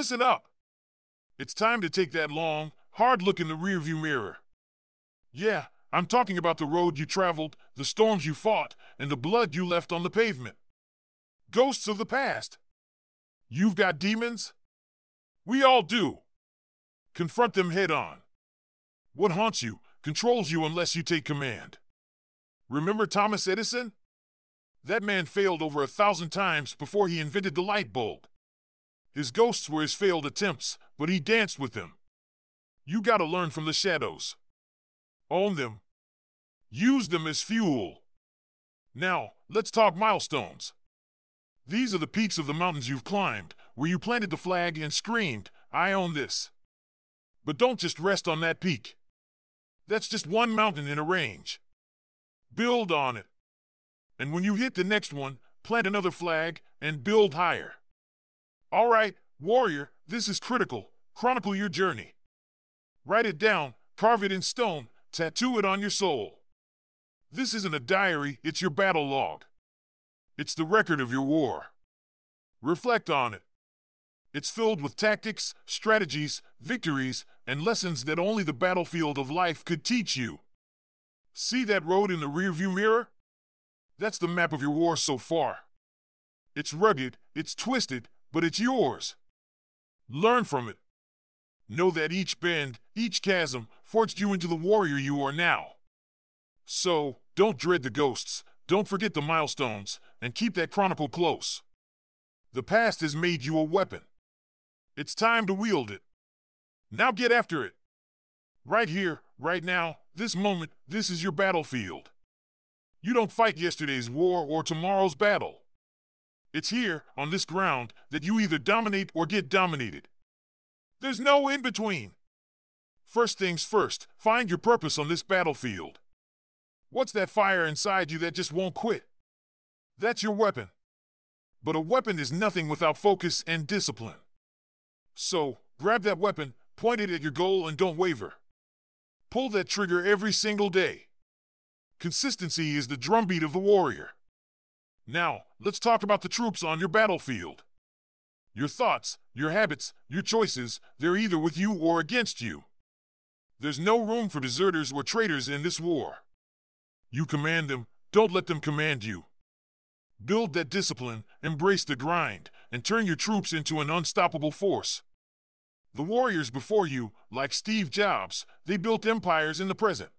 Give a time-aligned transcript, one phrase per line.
[0.00, 0.46] Listen up.
[1.38, 4.38] It's time to take that long, hard look in the rearview mirror.
[5.30, 9.54] Yeah, I'm talking about the road you traveled, the storms you fought, and the blood
[9.54, 10.56] you left on the pavement.
[11.50, 12.56] Ghosts of the past.
[13.50, 14.54] You've got demons?
[15.44, 16.20] We all do.
[17.12, 18.22] Confront them head on.
[19.12, 21.76] What haunts you controls you unless you take command.
[22.70, 23.92] Remember Thomas Edison?
[24.82, 28.26] That man failed over a thousand times before he invented the light bulb.
[29.14, 31.94] His ghosts were his failed attempts, but he danced with them.
[32.84, 34.36] You gotta learn from the shadows.
[35.30, 35.80] Own them.
[36.70, 38.02] Use them as fuel.
[38.94, 40.72] Now, let's talk milestones.
[41.66, 44.92] These are the peaks of the mountains you've climbed, where you planted the flag and
[44.92, 46.50] screamed, I own this.
[47.44, 48.96] But don't just rest on that peak.
[49.86, 51.60] That's just one mountain in a range.
[52.54, 53.26] Build on it.
[54.18, 57.74] And when you hit the next one, plant another flag and build higher.
[58.72, 60.90] All right, warrior, this is critical.
[61.14, 62.14] Chronicle your journey.
[63.04, 66.38] Write it down, carve it in stone, tattoo it on your soul.
[67.32, 69.44] This isn't a diary, it's your battle log.
[70.38, 71.66] It's the record of your war.
[72.62, 73.42] Reflect on it.
[74.32, 79.82] It's filled with tactics, strategies, victories, and lessons that only the battlefield of life could
[79.82, 80.38] teach you.
[81.32, 83.08] See that road in the rearview mirror?
[83.98, 85.58] That's the map of your war so far.
[86.54, 89.16] It's rugged, it's twisted, but it's yours.
[90.08, 90.76] Learn from it.
[91.68, 95.74] Know that each bend, each chasm, forged you into the warrior you are now.
[96.64, 101.62] So, don't dread the ghosts, don't forget the milestones, and keep that chronicle close.
[102.52, 104.02] The past has made you a weapon.
[104.96, 106.02] It's time to wield it.
[106.90, 107.74] Now get after it.
[108.64, 112.10] Right here, right now, this moment, this is your battlefield.
[113.00, 115.59] You don't fight yesterday's war or tomorrow's battle.
[116.52, 120.08] It's here, on this ground, that you either dominate or get dominated.
[121.00, 122.12] There's no in between.
[123.04, 126.00] First things first, find your purpose on this battlefield.
[126.90, 129.04] What's that fire inside you that just won't quit?
[129.96, 130.70] That's your weapon.
[131.62, 134.20] But a weapon is nothing without focus and discipline.
[135.14, 138.34] So, grab that weapon, point it at your goal, and don't waver.
[139.30, 141.06] Pull that trigger every single day.
[142.00, 144.10] Consistency is the drumbeat of the warrior.
[145.06, 147.62] Now, let's talk about the troops on your battlefield.
[148.54, 152.64] Your thoughts, your habits, your choices, they're either with you or against you.
[153.58, 156.18] There's no room for deserters or traitors in this war.
[157.10, 159.24] You command them, don't let them command you.
[160.22, 165.02] Build that discipline, embrace the grind, and turn your troops into an unstoppable force.
[165.94, 170.10] The warriors before you, like Steve Jobs, they built empires in the present.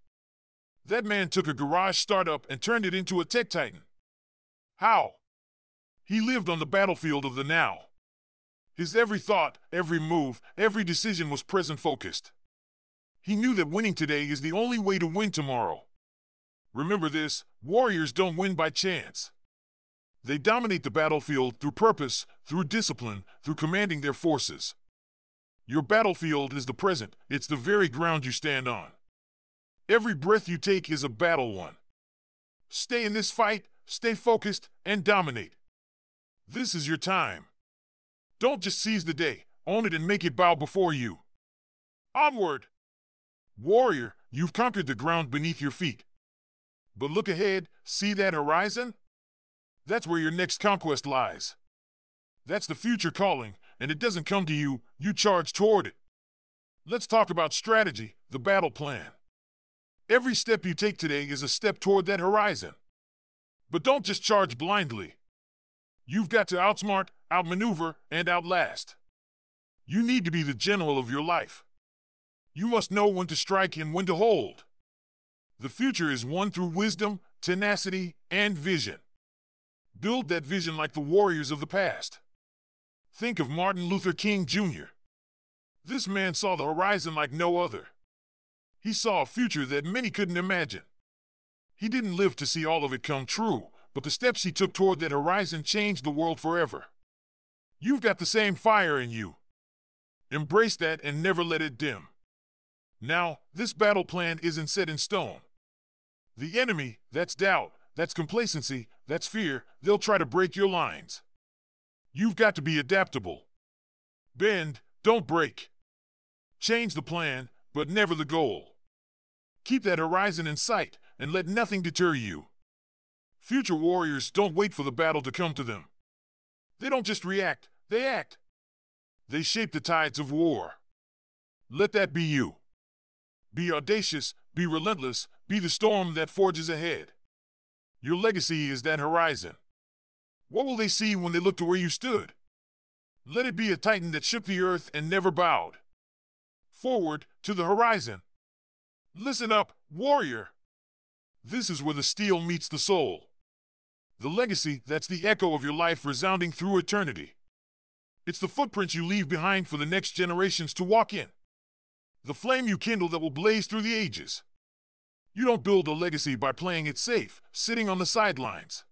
[0.85, 3.81] That man took a garage startup and turned it into a tech titan.
[4.81, 5.11] How?
[6.03, 7.81] He lived on the battlefield of the now.
[8.75, 12.31] His every thought, every move, every decision was present focused.
[13.21, 15.83] He knew that winning today is the only way to win tomorrow.
[16.73, 19.29] Remember this warriors don't win by chance.
[20.23, 24.73] They dominate the battlefield through purpose, through discipline, through commanding their forces.
[25.67, 28.87] Your battlefield is the present, it's the very ground you stand on.
[29.87, 31.75] Every breath you take is a battle won.
[32.67, 35.53] Stay in this fight, stay focused, and dominate.
[36.47, 37.47] This is your time.
[38.39, 41.19] Don't just seize the day, own it and make it bow before you.
[42.15, 42.67] Onward!
[43.61, 46.05] Warrior, you've conquered the ground beneath your feet.
[46.95, 48.93] But look ahead, see that horizon?
[49.85, 51.55] That's where your next conquest lies.
[52.45, 55.95] That's the future calling, and it doesn't come to you, you charge toward it.
[56.87, 59.07] Let's talk about strategy, the battle plan.
[60.09, 62.73] Every step you take today is a step toward that horizon.
[63.71, 65.15] But don't just charge blindly.
[66.05, 68.95] You've got to outsmart, outmaneuver, and outlast.
[69.85, 71.63] You need to be the general of your life.
[72.53, 74.65] You must know when to strike and when to hold.
[75.57, 78.97] The future is won through wisdom, tenacity, and vision.
[79.97, 82.19] Build that vision like the warriors of the past.
[83.13, 84.91] Think of Martin Luther King Jr.
[85.85, 87.87] This man saw the horizon like no other.
[88.79, 90.81] He saw a future that many couldn't imagine.
[91.81, 94.71] He didn't live to see all of it come true, but the steps he took
[94.71, 96.85] toward that horizon changed the world forever.
[97.79, 99.37] You've got the same fire in you.
[100.29, 102.09] Embrace that and never let it dim.
[103.01, 105.39] Now, this battle plan isn't set in stone.
[106.37, 111.23] The enemy, that's doubt, that's complacency, that's fear, they'll try to break your lines.
[112.13, 113.47] You've got to be adaptable.
[114.35, 115.71] Bend, don't break.
[116.59, 118.75] Change the plan, but never the goal.
[119.63, 122.47] Keep that horizon in sight and let nothing deter you.
[123.39, 125.85] Future warriors don't wait for the battle to come to them.
[126.79, 128.39] They don't just react, they act.
[129.29, 130.73] They shape the tides of war.
[131.69, 132.55] Let that be you.
[133.53, 137.11] Be audacious, be relentless, be the storm that forges ahead.
[138.01, 139.57] Your legacy is that horizon.
[140.49, 142.33] What will they see when they look to where you stood?
[143.27, 145.73] Let it be a titan that shook the earth and never bowed.
[146.71, 148.23] Forward to the horizon.
[149.15, 150.49] Listen up, warrior.
[151.43, 153.29] This is where the steel meets the soul.
[154.19, 157.33] The legacy that's the echo of your life resounding through eternity.
[158.27, 161.27] It's the footprints you leave behind for the next generations to walk in.
[162.23, 164.43] The flame you kindle that will blaze through the ages.
[165.33, 168.85] You don't build a legacy by playing it safe, sitting on the sidelines.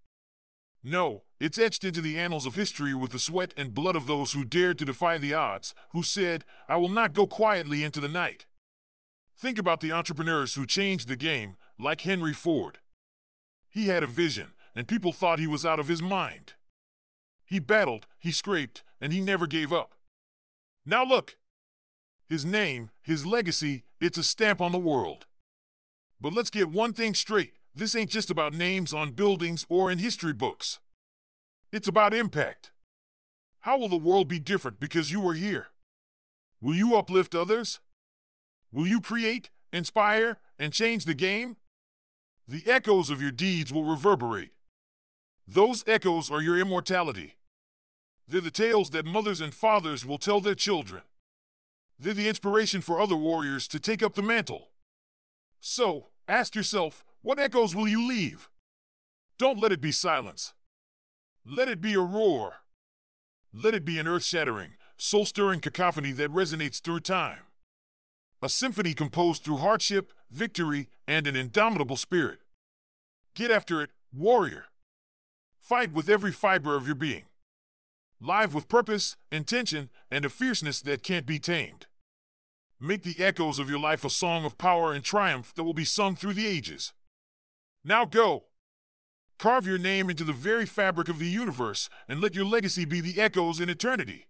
[0.84, 4.32] No, it's etched into the annals of history with the sweat and blood of those
[4.32, 8.08] who dared to defy the odds, who said, I will not go quietly into the
[8.08, 8.48] night.
[9.38, 12.80] Think about the entrepreneurs who changed the game, like Henry Ford.
[13.70, 16.54] He had a vision, and people thought he was out of his mind.
[17.46, 19.96] He battled, he scraped, and he never gave up.
[20.86, 21.38] Now look!
[22.28, 25.26] His name, his legacy, it's a stamp on the world.
[26.22, 30.00] But let's get one thing straight this ain't just about names on buildings or in
[30.00, 30.80] history books.
[31.72, 32.72] It's about impact.
[33.62, 35.68] How will the world be different because you are here?
[36.62, 37.80] Will you uplift others?
[38.72, 41.58] Will you create, inspire, and change the game?
[42.50, 44.50] The echoes of your deeds will reverberate.
[45.48, 47.36] Those echoes are your immortality.
[48.28, 51.04] They're the tales that mothers and fathers will tell their children.
[52.00, 54.70] They're the inspiration for other warriors to take up the mantle.
[55.60, 58.50] So, ask yourself what echoes will you leave?
[59.38, 60.56] Don't let it be silence.
[61.46, 62.62] Let it be a roar.
[63.54, 67.42] Let it be an earth shattering, soul stirring cacophony that resonates through time.
[68.42, 72.40] A symphony composed through hardship, victory, and an indomitable spirit.
[73.36, 74.66] Get after it, warrior.
[75.60, 77.26] Fight with every fiber of your being.
[78.22, 81.88] Live with purpose, intention, and a fierceness that can't be tamed.
[82.80, 85.86] Make the echoes of your life a song of power and triumph that will be
[85.86, 86.94] sung through the ages.
[87.84, 88.46] Now go!
[89.38, 93.02] Carve your name into the very fabric of the universe and let your legacy be
[93.02, 94.28] the echoes in eternity.